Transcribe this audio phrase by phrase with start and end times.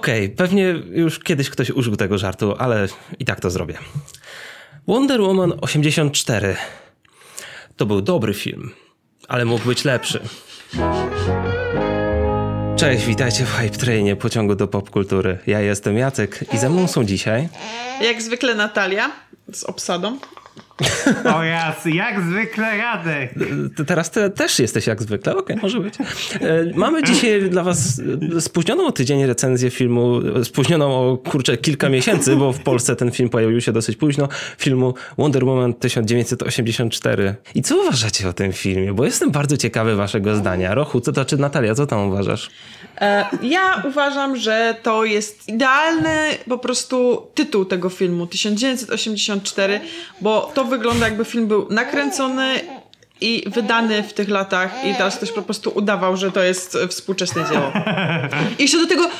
[0.00, 3.78] Okej, okay, pewnie już kiedyś ktoś użył tego żartu, ale i tak to zrobię.
[4.86, 6.56] Wonder Woman 84
[7.76, 8.70] to był dobry film,
[9.28, 10.20] ale mógł być lepszy.
[12.76, 15.38] Cześć, witajcie w Hype Trainie pociągu do popkultury.
[15.46, 17.48] Ja jestem Jacek i ze mną są dzisiaj...
[18.02, 19.10] Jak zwykle Natalia
[19.52, 20.18] z obsadą.
[21.36, 23.34] O jas, jak zwykle Radek.
[23.86, 25.94] Teraz też jesteś jak zwykle, okej, okay, może być.
[26.00, 26.06] E,
[26.74, 28.02] mamy dzisiaj dla was
[28.40, 33.28] spóźnioną o tydzień recenzję filmu, spóźnioną o kurczę kilka miesięcy, bo w Polsce ten film
[33.28, 34.28] pojawił się dosyć późno,
[34.58, 37.34] filmu Wonder Woman 1984.
[37.54, 38.92] I co uważacie o tym filmie?
[38.92, 40.74] Bo jestem bardzo ciekawy waszego zdania.
[40.74, 42.50] Rochu, co to czy Natalia, co tam uważasz?
[43.00, 49.80] E, ja uważam, że to jest idealny po prostu tytuł tego filmu 1984,
[50.20, 52.60] bo to wygląda jakby film był nakręcony
[53.20, 57.44] i wydany w tych latach i teraz ktoś po prostu udawał, że to jest współczesne
[57.52, 57.72] dzieło.
[58.58, 59.10] I jeszcze do tego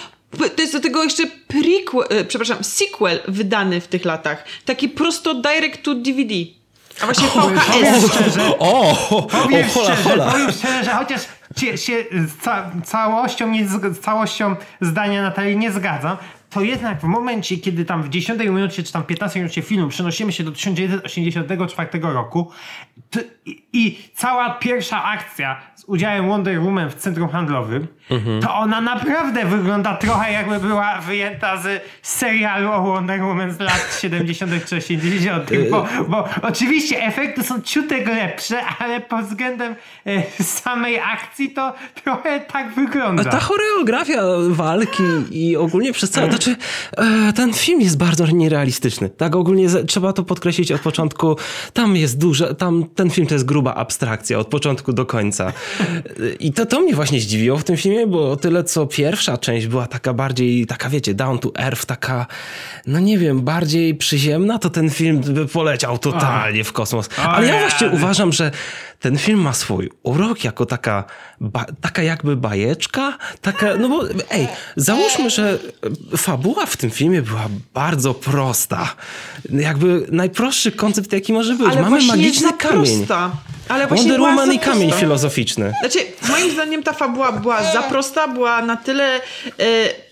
[0.56, 4.44] to jest do tego jeszcze prequel, e, przepraszam, sequel wydany w tych latach.
[4.64, 6.34] Taki prosto direct to DVD.
[7.00, 7.66] A właśnie VHS.
[7.66, 8.96] Powiem szczerze, o,
[9.30, 11.20] powiem, szczerze powiem szczerze, że chociaż
[11.56, 16.16] się z ca całością, nie, z całością zdania Natalii nie zgadzam,
[16.50, 20.32] to jednak w momencie, kiedy tam w 10 minucie czy tam 15 minucie filmu przenosimy
[20.32, 22.50] się do 1984 roku
[23.10, 28.42] to, i, i, cała pierwsza akcja z udziałem Wonder Woman w centrum handlowym, mhm.
[28.42, 33.86] to ona naprawdę wygląda trochę jakby była wyjęta z serialu o Wonder Woman z lat
[34.02, 34.52] 70.
[34.66, 35.50] czy 80.
[35.70, 39.74] Bo, bo oczywiście efekty są ciutek lepsze, ale pod względem
[40.06, 43.24] e, samej akcji to trochę tak wygląda.
[43.24, 46.56] Ta choreografia walki i ogólnie przez całe znaczy,
[46.96, 49.10] e, ten film jest bardzo nierealistyczny.
[49.10, 51.36] Tak ogólnie trzeba to podkreślić od początku.
[51.72, 55.52] Tam jest duże, tam ten film to jest gruba abstrakcja od początku do końca.
[56.40, 59.66] I to, to mnie właśnie zdziwiło w tym filmie, bo o tyle co pierwsza część
[59.66, 62.26] była taka bardziej, taka wiecie, down to earth, taka,
[62.86, 67.08] no nie wiem, bardziej przyziemna, to ten film by poleciał totalnie w kosmos.
[67.18, 68.50] Ale ja właśnie uważam, że
[69.00, 71.04] ten film ma swój urok jako taka,
[71.40, 75.58] ba, taka jakby bajeczka, taka, no bo ej, załóżmy, że
[76.16, 78.94] fabuła w tym filmie była bardzo prosta.
[79.50, 81.66] Jakby najprostszy koncept, jaki może być.
[81.66, 82.96] Ale Mamy magiczny kamień.
[82.96, 83.30] Prosta.
[83.70, 85.00] Ale Wonder Woman i kamień prosta.
[85.00, 85.72] filozoficzny.
[85.80, 85.98] Znaczy,
[86.28, 89.20] moim zdaniem ta fabuła była za prosta, była na tyle...
[89.58, 90.10] Yy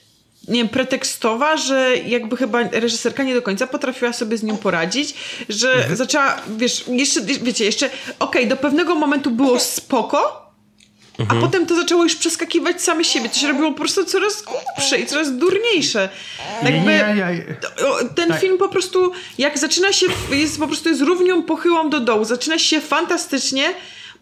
[0.49, 5.15] nie wiem, pretekstowa, że jakby chyba reżyserka nie do końca potrafiła sobie z nią poradzić,
[5.49, 5.97] że mhm.
[5.97, 10.48] zaczęła, wiesz, jeszcze, wiecie, jeszcze, okej, okay, do pewnego momentu było spoko,
[11.19, 11.39] mhm.
[11.39, 13.29] a potem to zaczęło już przeskakiwać same siebie.
[13.29, 16.09] To się robiło po prostu coraz głupsze i coraz durniejsze.
[16.63, 17.01] Jakby
[18.15, 18.41] ten tak.
[18.41, 22.25] film po prostu, jak zaczyna się, jest po prostu jest równią pochyłą do dołu.
[22.25, 23.75] Zaczyna się fantastycznie,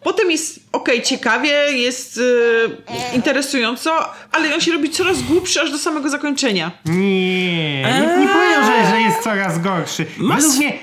[0.03, 2.77] Potem jest ok, ciekawie, jest yy,
[3.15, 3.91] interesująco,
[4.31, 6.71] ale on się robi coraz głupszy aż do samego zakończenia.
[6.85, 10.05] Nie, nie, nie powiem, że, że jest coraz gorszy.
[10.17, 10.43] Mas...
[10.43, 10.79] Według mnie,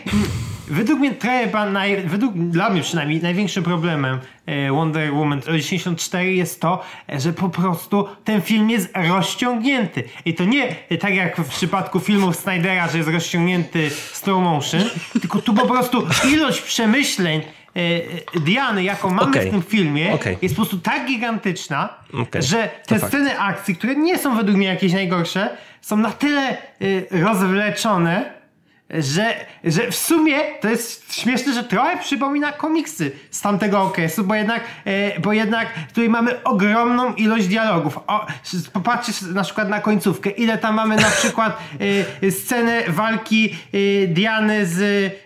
[0.68, 6.60] według mnie chyba, naj, według, dla mnie przynajmniej, największym problemem e, Wonder Woman 84 jest
[6.60, 6.82] to,
[7.18, 10.04] że po prostu ten film jest rozciągnięty.
[10.24, 14.82] I to nie tak jak w przypadku filmów Snydera, że jest rozciągnięty slow motion,
[15.20, 17.42] tylko tu po prostu ilość przemyśleń
[17.76, 19.46] E, Diany, jaką mamy okay.
[19.46, 20.36] w tym filmie, okay.
[20.42, 22.42] jest po prostu tak gigantyczna, okay.
[22.42, 23.40] że te to sceny fakt.
[23.40, 28.33] akcji, które nie są według mnie jakieś najgorsze, są na tyle y, rozwleczone,
[28.90, 29.34] że,
[29.64, 34.60] że w sumie to jest śmieszne, że trochę przypomina komiksy z tamtego okresu, bo jednak,
[34.84, 37.98] e, bo jednak tutaj mamy ogromną ilość dialogów.
[38.06, 38.26] O,
[39.34, 41.58] na przykład na końcówkę, ile tam mamy na przykład
[42.22, 44.80] e, scenę walki e, Diany z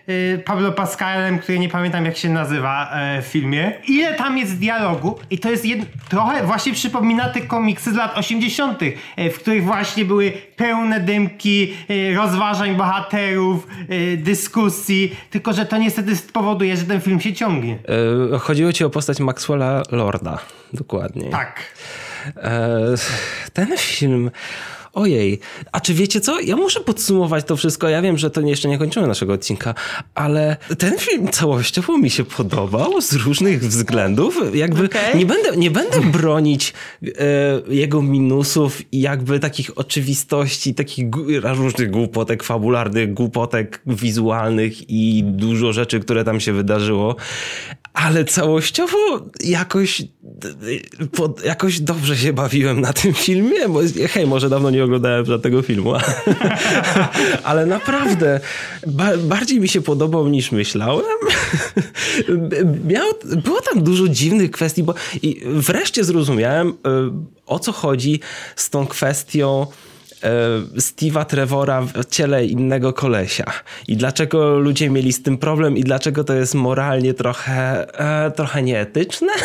[0.07, 3.73] e, Pablo Pascalem, który nie pamiętam jak się nazywa e, w filmie.
[3.87, 5.79] Ile tam jest dialogu i to jest jed...
[6.09, 8.79] trochę właśnie przypomina te komiksy z lat 80.,
[9.15, 11.73] e, w których właśnie były pełne dymki,
[12.15, 13.48] rozważań bohaterów,
[13.91, 17.79] Y, dyskusji, tylko że to niestety spowoduje, że ten film się ciągnie.
[18.33, 20.37] E, chodziło ci o postać Maxwella Lorda,
[20.73, 21.29] dokładnie.
[21.29, 21.61] Tak.
[22.37, 22.79] E,
[23.53, 24.31] ten film
[24.93, 25.39] Ojej,
[25.71, 26.39] a czy wiecie co?
[26.39, 27.89] Ja muszę podsumować to wszystko.
[27.89, 29.73] Ja wiem, że to jeszcze nie kończymy naszego odcinka,
[30.15, 34.39] ale ten film całościowo mi się podobał z różnych względów.
[34.53, 35.15] Jakby okay.
[35.15, 37.11] nie, będę, nie będę bronić e,
[37.69, 41.05] jego minusów i jakby takich oczywistości, takich
[41.43, 47.15] różnych głupotek fabularnych, głupotek wizualnych i dużo rzeczy, które tam się wydarzyło,
[47.99, 48.97] ale całościowo
[49.43, 50.01] jakoś,
[51.11, 53.79] pod, jakoś dobrze się bawiłem na tym filmie, bo
[54.09, 55.93] hej, może dawno nie oglądałem żadnego filmu,
[57.43, 58.39] ale naprawdę
[58.87, 61.05] ba bardziej mi się podobał niż myślałem.
[62.89, 63.07] Miał,
[63.43, 66.73] było tam dużo dziwnych kwestii, bo i wreszcie zrozumiałem e,
[67.45, 68.19] o co chodzi
[68.55, 69.67] z tą kwestią
[70.77, 73.45] Steve'a Trevora w ciele innego kolesia.
[73.87, 77.87] I dlaczego ludzie mieli z tym problem i dlaczego to jest moralnie trochę,
[78.27, 79.33] e, trochę nieetyczne?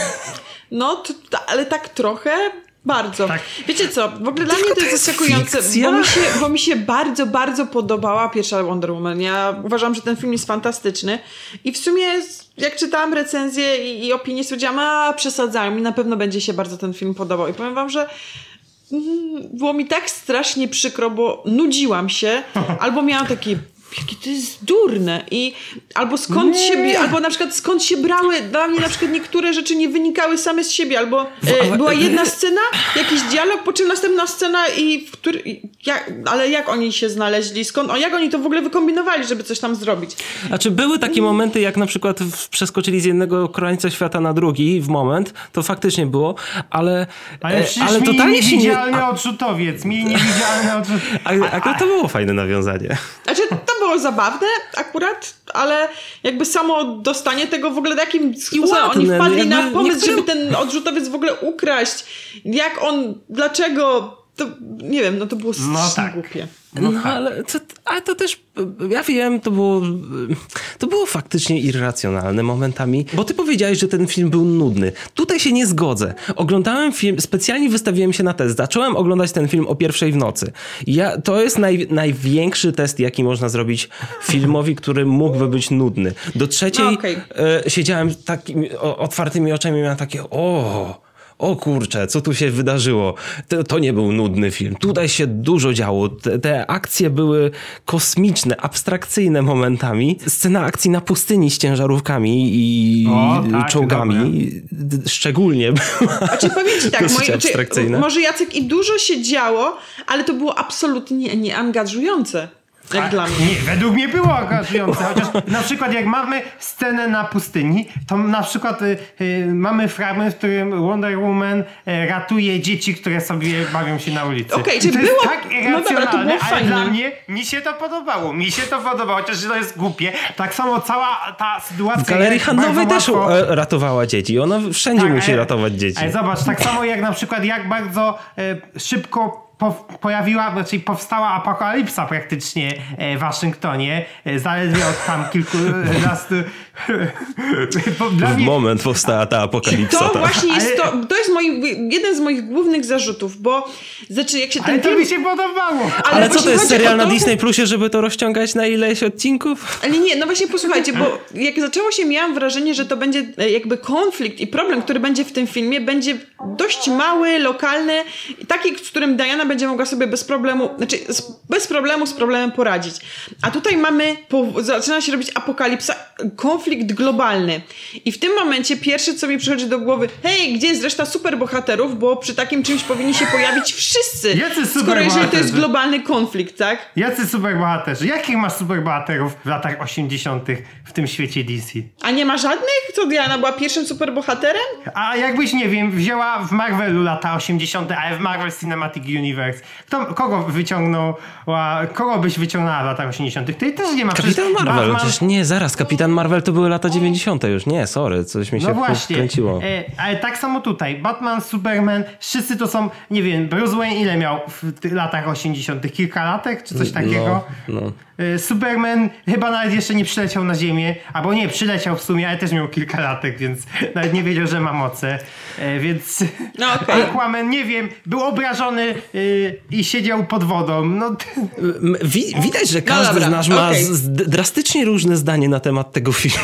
[0.70, 2.30] No, to, to, ale tak trochę
[2.84, 3.28] bardzo.
[3.28, 3.40] Tak.
[3.68, 6.48] Wiecie co, w ogóle dla Tylko mnie to jest jest zaskakujące, bo mi, się, bo
[6.48, 9.20] mi się bardzo, bardzo podobała pierwsza Wonder Woman.
[9.20, 11.18] Ja uważam, że ten film jest fantastyczny
[11.64, 12.04] i w sumie
[12.58, 16.76] jak czytałam recenzję i, i opinie, stwierdziłam, a przesadzają, mi na pewno będzie się bardzo
[16.76, 17.48] ten film podobał.
[17.48, 18.08] I powiem wam, że
[19.52, 22.42] było mi tak strasznie przykro, bo nudziłam się,
[22.80, 23.58] albo miałam takie
[23.98, 25.52] jakie to jest durne i
[25.94, 26.92] albo skąd Nie.
[26.92, 30.38] się, albo na przykład skąd się brały, dla mnie na przykład niektóre rzeczy nie wynikały
[30.38, 32.60] same z siebie, albo e, była jedna scena,
[32.96, 35.42] jakiś dialog, po czym następna scena i w który,
[35.86, 39.44] jak, ale jak oni się znaleźli, skąd, o, jak oni to w ogóle wykombinowali, żeby
[39.44, 40.10] coś tam zrobić.
[40.46, 42.18] Znaczy były takie momenty, jak na przykład
[42.50, 46.34] przeskoczyli z jednego krańca świata na drugi w moment, to faktycznie było,
[46.70, 47.06] ale,
[47.40, 48.62] Ale e, ale mieli totalnie się nie...
[48.62, 49.84] niewidzialny odrzutowiec.
[49.84, 51.20] Mieli niewidzialny odrzutowiec.
[51.24, 52.96] A, a, to było fajne nawiązanie.
[53.24, 54.46] Znaczy, to było zabawne
[54.76, 55.88] akurat, ale
[56.22, 60.22] jakby samo dostanie tego w ogóle, jakim sposobem oni ładne, wpadli na pomysł, niektóre- żeby
[60.22, 62.04] ten odrzutowiec w ogóle ukraść,
[62.44, 64.46] jak on, dlaczego, to
[64.82, 66.12] nie wiem, no to było strasznie tak.
[66.12, 66.48] głupie.
[66.80, 67.06] No, tak.
[67.06, 68.40] ale, to, ale to też,
[68.90, 69.82] ja wiem, to było,
[70.78, 74.92] to było faktycznie irracjonalne momentami, bo ty powiedziałeś, że ten film był nudny.
[75.14, 76.14] Tutaj się nie zgodzę.
[76.36, 78.56] Oglądałem film, specjalnie wystawiłem się na test.
[78.56, 80.52] Zacząłem oglądać ten film o pierwszej w nocy.
[80.86, 83.88] Ja, to jest naj, największy test, jaki można zrobić
[84.22, 86.12] filmowi, który mógłby być nudny.
[86.34, 87.16] Do trzeciej No, okej.
[87.64, 91.03] e, siedziałem takimi o, otwartymi oczami i miałem takie, o...
[91.38, 93.14] O kurczę, co tu się wydarzyło?
[93.48, 94.76] To, to nie był nudny film.
[94.76, 96.08] Tutaj się dużo działo.
[96.08, 97.50] Te, te akcje były
[97.84, 100.18] kosmiczne, abstrakcyjne momentami.
[100.28, 106.16] Scena akcji na pustyni z ciężarówkami i O, tak, czołgami d- szczególnie była.
[106.18, 107.20] Znaczy powiem ci tak, czy,
[107.98, 109.76] może Jacek i dużo się działo,
[110.06, 112.48] ale to było absolutnie nieangażujące,
[112.94, 113.46] jak dla mnie.
[113.46, 118.42] Nie, według mnie było angażujące, chociaż na przykład jak mamy scenę na pustyni, to na
[118.42, 121.64] przykład y, y, mamy fragment, w którym Wonder Woman y,
[122.08, 124.54] ratuje dzieci, które sobie bawią się na ulicy.
[124.54, 126.66] Okej, to było- jest tak no dobra, to irracjonalne, było ale fajne.
[126.66, 128.32] dla mnie mi się to podobało.
[128.32, 130.12] Mi się to podobało, chociaż to jest głupie.
[130.36, 132.04] Tak samo cała ta sytuacja...
[132.04, 134.38] W galerii handlowej też łatwo- e, ratowała dzieci.
[134.38, 135.98] Ona wszędzie Tak, musi ale- ratować dzieci.
[136.00, 142.06] Ale zobacz, tak samo jak na przykład jak bardzo e, szybko pojawiła, znaczy powstała apokalipsa
[142.06, 146.34] praktycznie e, w Waszyngtonie, e, zaledwie od tam kilkunastu...
[148.10, 149.98] W mnie, moment powstała ta apokalipsa.
[149.98, 150.18] To ta.
[150.18, 151.60] właśnie jest Ale- to, to jest moi,
[151.92, 153.68] jeden z moich głównych zarzutów, bo
[154.10, 155.00] znaczy jak się ale ten to film...
[155.00, 155.90] mi się podobało.
[156.12, 159.02] Ale co właśnie to jest serial na to- Disney Plusie, żeby to rozciągać na ileś
[159.02, 159.80] odcinków?
[159.82, 163.50] Ale nie, no właśnie posłuchajcie, bo jak zaczęło się, miałam wrażenie, że to będzie e,
[163.50, 166.16] jakby konflikt i problem, który będzie w tym filmie, będzie
[166.46, 167.94] dość mały, lokalny,
[168.38, 172.12] i taki, z którym Diana będzie mogła sobie bez problemu, znaczy z, bez problemu z
[172.12, 172.94] problemem poradzić.
[173.42, 175.94] A tutaj mamy, po, zaczyna się robić apokalipsa,
[176.36, 177.60] konflikt globalny.
[178.04, 181.98] I w tym momencie pierwsze, co mi przychodzi do głowy, hej, gdzie jest reszta superbohaterów,
[181.98, 184.34] bo przy takim czymś powinni się pojawić wszyscy.
[184.34, 186.78] Jacy Skoro jeżeli to jest globalny konflikt, tak?
[186.96, 188.06] Jacy superbohaterzy?
[188.06, 190.44] Jakich masz superbohaterów w latach 80.
[190.84, 191.68] w tym świecie DC?
[192.02, 192.90] A nie ma żadnych?
[192.94, 194.62] Co Diana była pierwszym superbohaterem?
[194.94, 200.06] A jakbyś, nie wiem, wzięła w Marvelu lata 80., ale w Marvel Cinematic Universe, kto,
[200.06, 201.14] kogo wyciągnął,
[201.94, 203.58] kogo byś wyciągnęła w latach 80.?
[203.58, 204.90] Ty też nie ma Kapitan przecież Marvel.
[204.92, 205.76] Batman- Przecież nie, zaraz.
[205.76, 207.44] Kapitan Marvel to były lata 90.
[207.44, 207.66] już.
[207.66, 209.60] Nie, sorry, coś mi się No właśnie, wkręciło.
[209.62, 210.96] e, ale tak samo tutaj.
[210.96, 215.92] Batman, Superman, wszyscy to są, nie wiem, Bruce Wayne ile miał w tych latach 80.?
[215.92, 217.44] Kilka latek, czy coś takiego?
[217.68, 217.92] No, no.
[218.34, 222.38] E, Superman chyba nawet jeszcze nie przyleciał na Ziemię, albo nie, przyleciał w sumie, ale
[222.38, 223.60] też miał kilka latek, więc
[223.94, 225.18] nawet nie wiedział, że ma moce.
[225.58, 226.24] E, więc
[226.58, 227.02] No okej.
[227.02, 228.94] Aquaman, nie wiem, był obrażony e,
[229.70, 230.84] i siedział pod wodą.
[230.84, 231.16] No,
[232.42, 233.70] widać, że każdy dobra, z nas ma
[234.02, 236.43] d- drastycznie różne zdanie na temat tego filmu.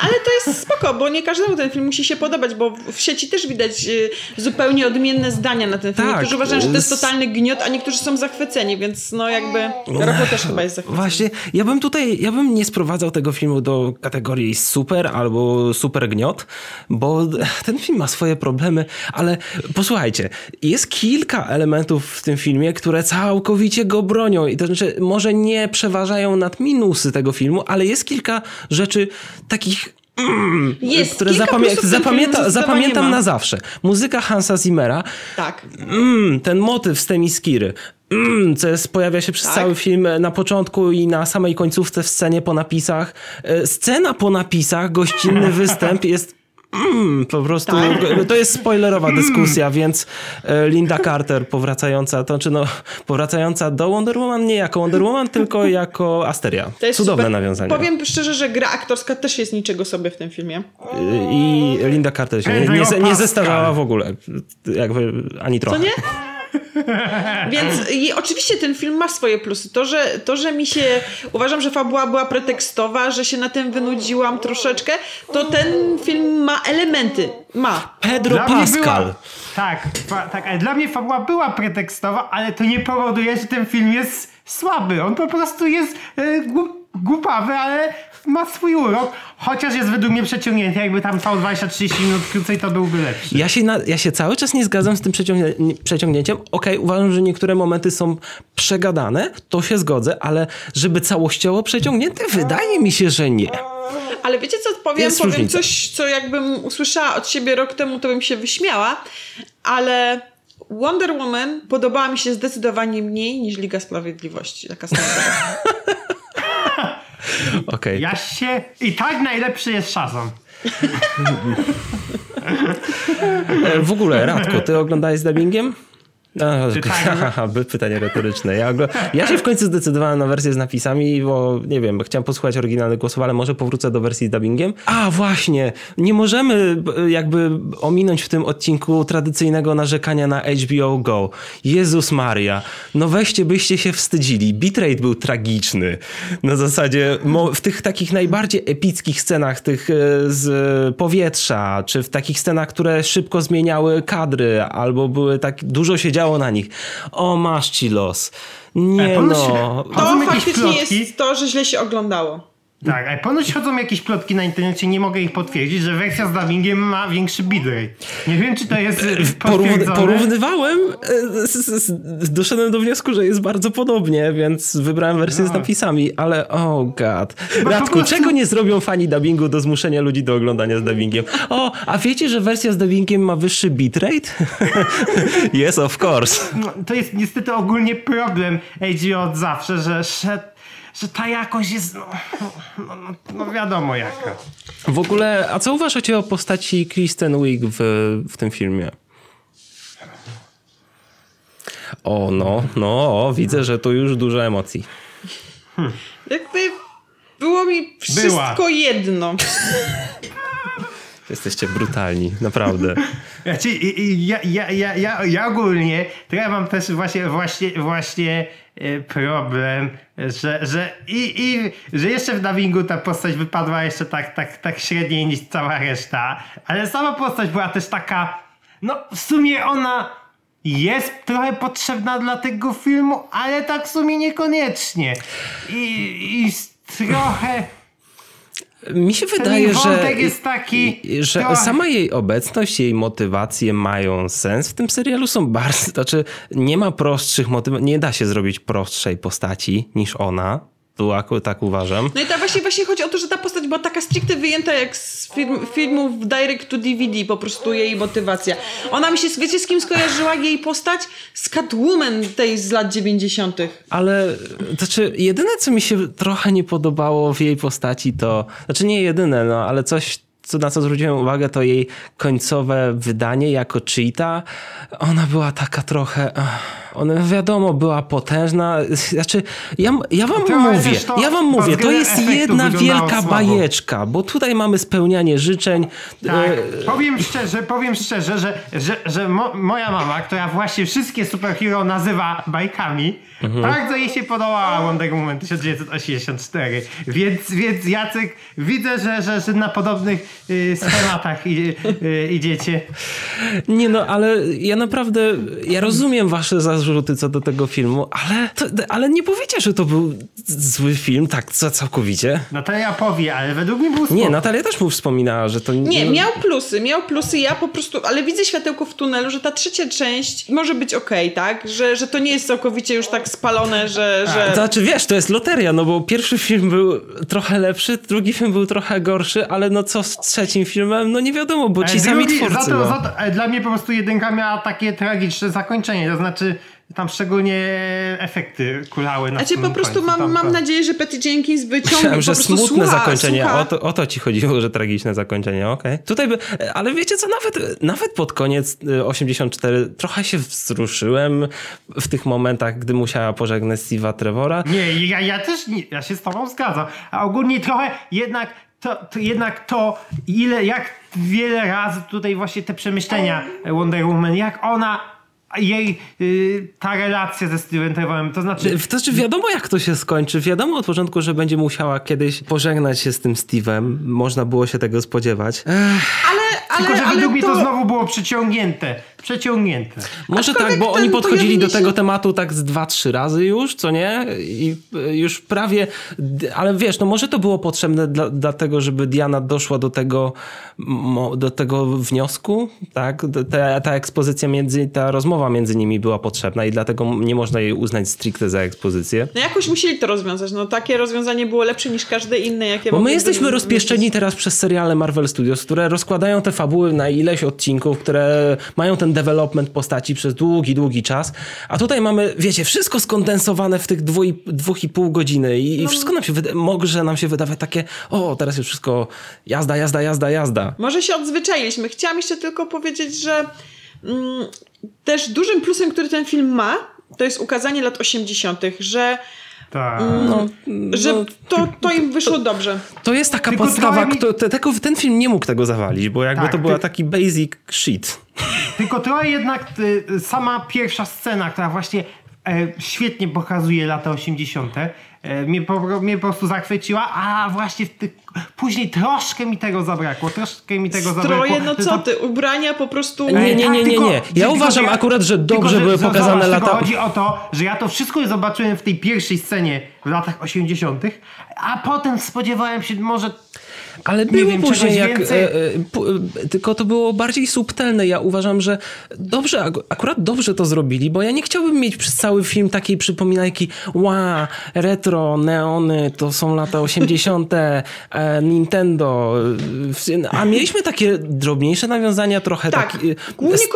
[0.00, 3.28] Ale to jest spoko, bo nie każdemu ten film musi się podobać, bo w sieci
[3.28, 6.08] też widać y, zupełnie odmienne zdania na ten film.
[6.08, 9.58] Tak, Niektórzy uważają, że to jest totalny gniot, a niektórzy są zachwyceni, więc no jakby
[9.98, 11.02] Rafał też chyba jest zachwycony.
[11.02, 16.08] Właśnie, ja bym tutaj, ja bym nie sprowadzał tego filmu do kategorii super albo super
[16.08, 16.46] gniot,
[16.90, 17.26] bo
[17.66, 19.36] ten film ma swoje problemy, ale
[19.74, 20.28] posłuchajcie,
[20.62, 25.68] jest kilka elementów w tym filmie, które całkowicie go bronią i to znaczy może nie
[25.68, 29.08] przeważają nad minusy tego filmu, ale jest kilka rzeczy
[29.48, 29.89] takich
[30.28, 33.58] mm, Jest, które zapamię- zapamięta, zapamiętam na zawsze.
[33.82, 35.04] Muzyka Hansa Zimmera,
[35.36, 35.66] Tak.
[35.78, 37.72] Mm, ten motyw z Temiskiry.
[38.10, 39.54] Mm, co jest, pojawia się przez Tak.
[39.54, 43.14] cały film e, na początku i na samej końcówce w scenie po napisach.
[43.42, 46.39] E, Scena po napisach, gościnny występ jest
[46.72, 48.26] Mm, po prostu Tak.
[48.28, 50.06] to jest spoilerowa dyskusja, więc
[50.44, 52.64] e, Linda Carter powracająca, to czy no,
[53.06, 56.70] powracająca do Wonder Woman nie jako Wonder Woman, tylko jako Asteria.
[56.80, 57.32] To jest Cudowne super.
[57.32, 57.70] nawiązanie.
[57.70, 60.62] Powiem szczerze, że gra aktorska też jest niczego sobie w tym filmie.
[61.30, 64.14] I Linda Carter się nie, nie, nie, zestarzała w ogóle.
[64.74, 65.76] Jakby ani trochę.
[65.78, 65.90] To nie?
[67.52, 69.72] Więc i oczywiście ten film ma swoje plusy.
[69.72, 70.84] To że, to, że mi się.
[71.32, 74.92] Uważam, że fabuła była pretekstowa, że się na tym wynudziłam troszeczkę,
[75.32, 77.30] to ten film ma elementy.
[77.54, 77.94] Ma.
[78.00, 79.02] Pedro Dla Pascal.
[79.02, 79.14] Była,
[79.56, 83.66] tak, fa, tak, ale dla mnie fabuła była pretekstowa, ale to nie powoduje, że ten
[83.66, 85.02] film jest słaby.
[85.02, 87.94] On po prostu jest e, głup, głupawy, ale
[88.26, 89.12] ma swój urok.
[89.36, 90.78] Chociaż jest według mnie przeciągnięty.
[90.78, 93.38] Jakby tam trwał 20-30 minut krócej, to byłby lepszy.
[93.38, 95.54] Ja się, na, ja się cały czas nie zgadzam z tym przeciągnie,
[95.84, 96.38] przeciągnięciem.
[96.52, 98.16] Okej, uważam, że niektóre momenty są
[98.54, 103.50] przegadane, to się zgodzę, ale żeby całościowo przeciągnięte, wydaje mi się, że nie.
[104.22, 105.00] Ale wiecie co powiem?
[105.00, 105.58] Jest powiem różnica.
[105.58, 109.00] coś, co jakbym usłyszała od siebie rok temu, to bym się wyśmiała,
[109.62, 110.20] ale
[110.70, 114.68] Wonder Woman podobała mi się zdecydowanie mniej niż Liga Sprawiedliwości.
[114.68, 115.56] Taka standardowa.
[118.00, 118.62] Ja się...
[118.80, 120.30] I tak najlepszy jest Shazam.
[123.64, 125.74] E, W ogóle, Radko, ty oglądałeś z dubbingiem?
[126.34, 126.46] No,
[127.54, 128.54] by- pytanie retoryczne.
[128.56, 128.72] Ja,
[129.14, 132.98] ja się w końcu zdecydowałem na wersję z napisami, bo nie wiem, chciałem posłuchać oryginalnych
[132.98, 134.72] głosów, ale może powrócę do wersji z dubbingiem.
[134.86, 141.30] A właśnie, nie możemy b- jakby ominąć w tym odcinku tradycyjnego narzekania na HBO Go.
[141.64, 142.62] Jezus Maria,
[142.94, 144.54] no weźcie byście się wstydzili.
[144.54, 145.98] Bitrate był tragiczny.
[146.42, 147.18] Na zasadzie
[147.54, 149.94] w tych takich najbardziej epickich scenach, tych e,
[150.26, 156.12] z powietrza, czy w takich scenach, które szybko zmieniały kadry, albo były tak, dużo się
[156.20, 156.66] działo na nich.
[157.12, 158.30] O, masz ci los.
[158.74, 159.34] Nie E, no.
[159.94, 160.98] Chodzą To faktycznie plotki.
[160.98, 162.49] jest to, że źle się oglądało.
[162.84, 166.32] Tak, ale ponoć chodzą jakieś plotki na internecie, nie mogę ich potwierdzić, że wersja z
[166.32, 167.88] dubbingiem ma większy bitrate.
[168.28, 171.86] Nie wiem, czy to jest e, Porówny, porównywałem, e, z, z,
[172.22, 176.92] z, doszedłem do wniosku, że jest bardzo podobnie, więc wybrałem wersję z napisami, ale oh
[176.96, 177.34] god.
[177.62, 181.24] po Radku, prostu- czego nie zrobią fani dubbingu do zmuszenia ludzi do oglądania z dubbingiem?
[181.48, 184.30] O, a wiecie, że wersja z dubbingiem ma wyższy bitrate?
[185.68, 186.56] yes, of course.
[186.56, 190.49] No, to jest niestety ogólnie problem HBO od zawsze, że, że,
[190.94, 192.06] że ta jakość jest, no,
[192.78, 194.36] no, no, no wiadomo jaka.
[194.88, 197.78] W ogóle, a co uważacie o postaci Kristen Wiig w,
[198.30, 198.90] w tym filmie?
[202.04, 204.84] O, no, no, o, widzę, że tu już dużo emocji.
[206.30, 206.70] Jakby
[207.38, 209.34] było mi wszystko jedno.
[211.30, 212.94] Jesteście brutalni, naprawdę.
[213.42, 213.68] Znaczy,
[214.16, 219.90] ja, ja, ja, ja, ja ogólnie, to ja mam też właśnie, właśnie, właśnie e, problem,
[220.18, 224.78] że, że, i, i, że jeszcze w dubbingu ta postać wypadła jeszcze tak, tak, tak
[224.78, 228.38] średniej niż cała reszta, ale sama postać była też taka,
[228.82, 230.10] no w sumie ona
[230.64, 235.14] jest trochę potrzebna dla tego filmu, ale tak w sumie niekoniecznie.
[235.68, 236.52] I, i
[236.96, 237.79] trochę...
[238.94, 244.74] Mi się wydaje, że, taki że trochę- sama jej obecność, jej motywacje mają sens w
[244.74, 245.26] tym serialu.
[245.26, 250.60] Są bardzo, znaczy nie ma prostszych motywacji, nie da się zrobić prostszej postaci niż ona.
[251.00, 252.10] Tu akurat tak uważam.
[252.14, 254.72] No i to właśnie, właśnie chodzi o to, że ta postać była taka stricte wyjęta
[254.72, 258.56] jak z film, filmów direct to DVD, po prostu jej motywacja.
[258.90, 261.00] Ona mi się, wiecie z kim skojarzyła jej postać?
[261.34, 263.56] Z Catwoman tej z lat 90.
[263.90, 264.36] Ale
[264.78, 269.44] znaczy, jedyne, co mi się trochę nie podobało w jej postaci, to znaczy nie jedyne,
[269.44, 274.42] no ale coś, co, na co zwróciłem uwagę, to jej końcowe wydanie jako cheata.
[274.98, 276.32] Ona była taka trochę.
[276.94, 278.78] Ona wiadomo, była potężna.
[278.90, 279.42] Znaczy,
[279.78, 283.30] ja, ja wam mówię, ja wam mówię, to jest jedna wielka słabo.
[283.30, 285.86] bajeczka, bo tutaj mamy spełnianie życzeń.
[286.26, 291.26] Tak, E, powiem szczerze, powiem szczerze, że, że, że mo, moja mama, która właśnie wszystkie
[291.26, 293.18] superhero nazywa bajkami,
[293.48, 296.82] bardzo jej się podobała Wonder Woman 1984.
[297.06, 302.80] Więc, więc Jacek, widzę, że, że, że na podobnych y, schematach i, y, idziecie.
[303.68, 305.20] Nie no, ale ja naprawdę,
[305.64, 309.84] ja rozumiem wasze zarzuty co do tego filmu, ale, to, ale nie powiecie, że to
[309.84, 310.14] był
[310.46, 312.40] zły film, tak całkowicie.
[312.64, 314.14] To ja powiem, ale według mnie był spoko.
[314.20, 317.68] Nie, Natalia też mu wspominała, że to Nie, no, miał plusy, miał plusy, ja po
[317.68, 321.68] prostu, ale widzę światełko w tunelu, że ta trzecia część może być okej, tak?
[321.68, 324.22] Że, że to nie jest całkowicie już tak spalone, że...
[324.26, 324.54] To że...
[324.54, 328.66] znaczy, wiesz, to jest loteria, no bo pierwszy film był trochę lepszy, drugi film był
[328.66, 331.12] trochę gorszy, ale no co z trzecim filmem?
[331.12, 332.54] No nie wiadomo, bo ci Ale sami drugi- twórcy.
[332.54, 332.86] za to, no.
[332.86, 336.54] za to, ale dla mnie po prostu jedynka miała takie tragiczne zakończenie, to znaczy
[336.94, 337.56] tam szczególnie
[338.18, 340.06] efekty kulały na Znaczy po prostu końcu.
[340.06, 343.42] mam, Tam- mam tam- nadzieję, że Patty Jenkins wyciągnie że prostu smutne słucha, zakończenie.
[343.42, 343.60] Słucha.
[343.60, 345.98] O to, o to ci chodziło, że tragiczne zakończenie, okej.
[345.98, 346.38] Tutaj by,
[346.74, 351.48] ale wiecie co, nawet, nawet pod koniec y, 84 trochę się wzruszyłem
[352.00, 354.64] w tych momentach, gdy musiała pożegnać Steve'a Trevora.
[354.66, 356.86] Nie, ja, ja też nie, ja się z tobą zgadzam.
[357.10, 362.74] A ogólnie trochę jednak to, to jednak to, ile, jak wiele razy tutaj właśnie te
[362.74, 365.00] przemyślenia Wonder Woman, jak ona,
[365.58, 368.78] jej y, ta relacja ze Steven Trevorem, to znaczy...
[368.78, 373.00] To znaczy wiadomo jak to się skończy, wiadomo od początku, że będzie musiała kiedyś pożegnać
[373.00, 375.62] się z tym Steve'em, można było się tego spodziewać.
[375.66, 375.66] Ech,
[376.30, 378.94] Ale, ale, Tylko, że ale według mnie to to znowu było przeciągnięte.
[379.22, 380.00] Przeciągnięte.
[380.28, 383.74] Może tak, bo oni podchodzili do tego się- tematu tak z dwa, trzy razy już,
[383.74, 384.26] co nie?
[384.38, 385.86] I y, już prawie,
[386.54, 390.32] ale wiesz, no może to było potrzebne dla, dlatego, żeby Diana doszła do tego,
[391.36, 393.26] do tego wniosku, tak?
[393.50, 397.72] Ta, ta ekspozycja między, ta rozmowa między nimi była potrzebna i dlatego nie można jej
[397.72, 399.28] uznać stricte za ekspozycję.
[399.34, 400.52] No jakoś musieli to rozwiązać.
[400.52, 404.58] No takie rozwiązanie było lepsze niż każde inne, jakie Bo my jesteśmy rozpieszczeni teraz przez
[404.58, 410.14] seriale Marvel Studios, które rozkładają te fabuły na ileś odcinków, które mają ten development postaci
[410.14, 411.32] przez długi, długi czas.
[411.68, 415.82] A tutaj mamy, wiecie, wszystko skondensowane w tych dwu i, dwóch i pół godziny i,
[415.82, 419.08] i wszystko nam się wyda- może nam się wydawać takie, o, teraz już wszystko
[419.46, 420.74] jazda, jazda, jazda, jazda.
[420.78, 421.88] Może się odzwyczailiśmy.
[421.88, 423.44] Chciałam jeszcze tylko powiedzieć, że
[424.04, 424.46] mm,
[425.04, 426.76] też dużym plusem, który ten film ma,
[427.18, 429.18] to jest ukazanie lat 80., że,
[429.70, 430.00] Tak.
[430.28, 430.46] No,
[430.92, 432.78] że no, to, to im wyszło dobrze.
[433.02, 436.08] to jest taka Tylko podstawa, mi- kto, te, tego, ten film nie mógł tego zawalić,
[436.08, 438.18] bo jakby Tak, to była ty- taki basic shit.
[438.80, 439.66] Tylko trochę jednak
[440.10, 442.04] y, sama pierwsza scena, która właśnie
[442.48, 444.74] e, świetnie pokazuje lata 80.
[445.22, 448.10] E, mnie, po, mnie po prostu zachwyciła, a właśnie w tych,
[448.56, 451.44] później troszkę mi tego zabrakło, troszkę mi tego zabrakło.
[451.46, 453.26] Stroje, no co ty, ubrania po prostu...
[453.26, 454.12] Nie, nie, nie, nie, tylko- nie.
[454.14, 457.10] Ja tylko, uważam że akurat, że tylko, dobrze były pokazane zobacz, lata- Tylko chodzi o
[457.10, 461.02] to, że ja to wszystko zobaczyłem w tej pierwszej scenie w latach 80.,
[461.56, 463.30] a potem spodziewałem się może
[464.04, 465.18] Ale Nie było wiem, później jak.
[465.18, 465.38] więcej.
[465.42, 465.56] E, e,
[466.44, 468.06] e, tylko to było bardziej subtelne.
[468.06, 468.78] Ja uważam, że
[469.18, 472.96] dobrze, ak- akurat dobrze to zrobili, bo ja nie chciałbym mieć przez cały film takiej
[472.96, 479.34] przypominajki, ła, retro, neony, to są lata 80., e, Nintendo.
[480.30, 483.14] A mieliśmy takie drobniejsze nawiązania, trochę Tak, takie.
[483.38, 483.70] głównie st-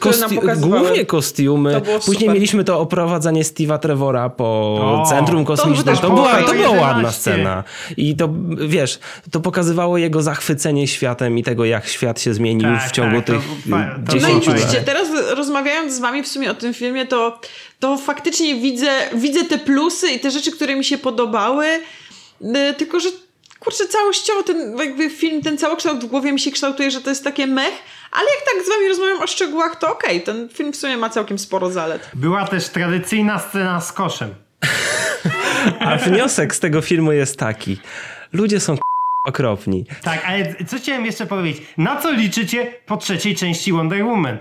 [0.00, 0.80] kostiumy, pokazywały.
[0.80, 1.72] Głównie kostiumy.
[1.72, 2.34] To Później super.
[2.34, 5.96] mieliśmy to oprowadzanie Steve'a Trevora po O, centrum to kosmicznym.
[5.96, 7.20] To, było była, to była ładna 11.
[7.20, 7.64] scena.
[7.96, 8.28] I to,
[8.68, 8.98] wiesz,
[9.30, 13.26] to pokazywało jego zachwycenie światem i tego, jak świat się zmienił Tak, w ciągu tak,
[13.26, 14.64] to tych to No i 10 było lat.
[14.64, 17.40] widzicie, teraz rozmawiając z wami w sumie o tym filmie, to,
[17.80, 21.66] to faktycznie widzę, widzę te plusy i te rzeczy, które mi się podobały,
[22.42, 23.08] y, tylko że
[23.60, 27.24] kurczę, całościowo ten jakby film, ten całokształt w głowie mi się kształtuje, że to jest
[27.24, 27.74] takie mech,
[28.12, 31.10] ale jak tak z wami rozmawiam o szczegółach, to okej, ten film w sumie ma
[31.10, 32.10] całkiem sporo zalet.
[32.14, 34.34] była też tradycyjna scena z koszem.
[35.80, 37.80] A wniosek z tego filmu jest taki.
[38.32, 38.76] Ludzie są
[39.28, 39.84] okropni.
[40.02, 41.62] Tak, ale co chciałem jeszcze powiedzieć?
[41.78, 44.38] Na co liczycie po trzeciej części Wonder Woman?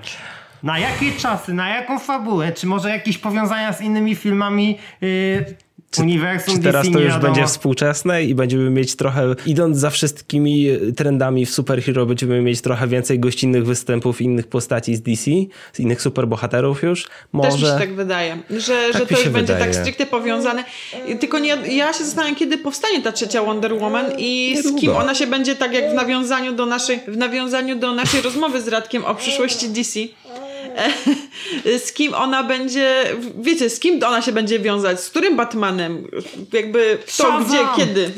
[0.63, 2.51] Na jakie czasy, na jaką fabułę?
[2.51, 5.45] Czy może jakieś powiązania z innymi filmami yy,
[5.99, 7.33] uniwersum Czy teraz DC, to nie już wiadomo.
[7.33, 12.87] będzie współczesne i będziemy mieć trochę, idąc za wszystkimi trendami w superhero, będziemy mieć trochę
[12.87, 15.31] więcej gościnnych występów innych postaci z DC,
[15.73, 17.03] z innych superbohaterów już?
[17.03, 17.77] Też mi się Może.
[17.79, 19.73] tak wydaje, że, Tak że to już będzie wydaje.
[19.73, 20.63] tak stricte powiązane.
[21.19, 24.77] Tylko nie, ja się zastanawiam, kiedy powstanie ta trzecia Wonder Woman i Niedługo.
[24.77, 28.21] z kim ona się będzie, tak jak w nawiązaniu do naszej, w nawiązaniu do naszej
[28.21, 29.99] rozmowy z Radkiem o przyszłości DC.
[31.85, 33.03] Z kim ona będzie,
[33.41, 36.07] wiecie, z kim ona się będzie wiązać, z którym Batmanem,
[36.53, 37.45] jakby kto, Shazam!
[37.45, 38.11] gdzie, kiedy.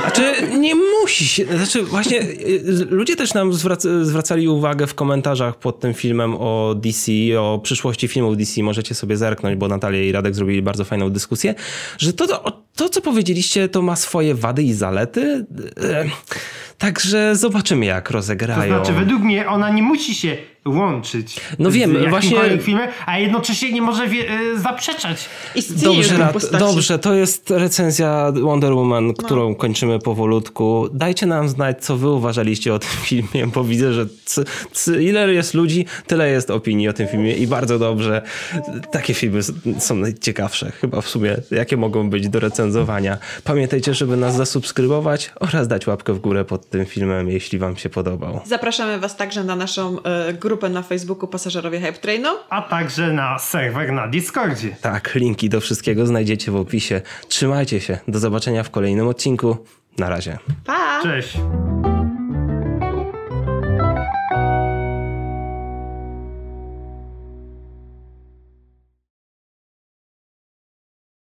[0.00, 1.44] Znaczy, nie musi się.
[1.56, 6.74] Znaczy, właśnie y, ludzie też nam zwrac zwracali uwagę w komentarzach pod tym filmem o
[6.76, 8.62] DC, o przyszłości filmów DC.
[8.62, 11.54] Możecie sobie zerknąć, bo Natalia i Radek zrobili bardzo fajną dyskusję,
[11.98, 15.46] że to, to, to co powiedzieliście, to ma swoje wady i zalety.
[15.82, 16.04] E,
[16.78, 18.74] Także zobaczymy, jak To rozegrają.
[18.84, 21.40] znaczy, według mnie ona nie musi się łączyć.
[21.58, 25.28] No wiem, właśnie- filmem, a jednocześnie nie może wie, y, zaprzeczać.
[25.54, 30.88] Istnieje Dobrze, Rad, dobrze, to jest recenzja Wonder Woman, którą kończymy powolutku.
[30.92, 35.32] Dajcie nam znać, co wy uważaliście o tym filmie, bo widzę, że c, c, ile
[35.32, 38.22] jest ludzi, tyle jest opinii o tym filmie i bardzo dobrze.
[38.92, 39.40] Takie filmy
[39.78, 43.18] są najciekawsze, chyba w sumie, jakie mogą być do recenzowania.
[43.44, 47.88] Pamiętajcie, żeby nas zasubskrybować oraz dać łapkę w górę pod tym filmem, jeśli wam się
[47.88, 48.40] podobał.
[48.46, 52.28] Zapraszamy Was także na naszą e, grupę na Facebooku Pasażerowie Hype Trainu.
[52.50, 54.76] A także na serwer na Discordzie.
[54.80, 57.00] Tak, linki do wszystkiego znajdziecie w opisie.
[57.28, 59.56] Trzymajcie się, do zobaczenia w kolejnym odcinku.
[59.98, 60.38] Na razie.
[60.64, 61.02] Pa!
[61.02, 61.38] Cześć.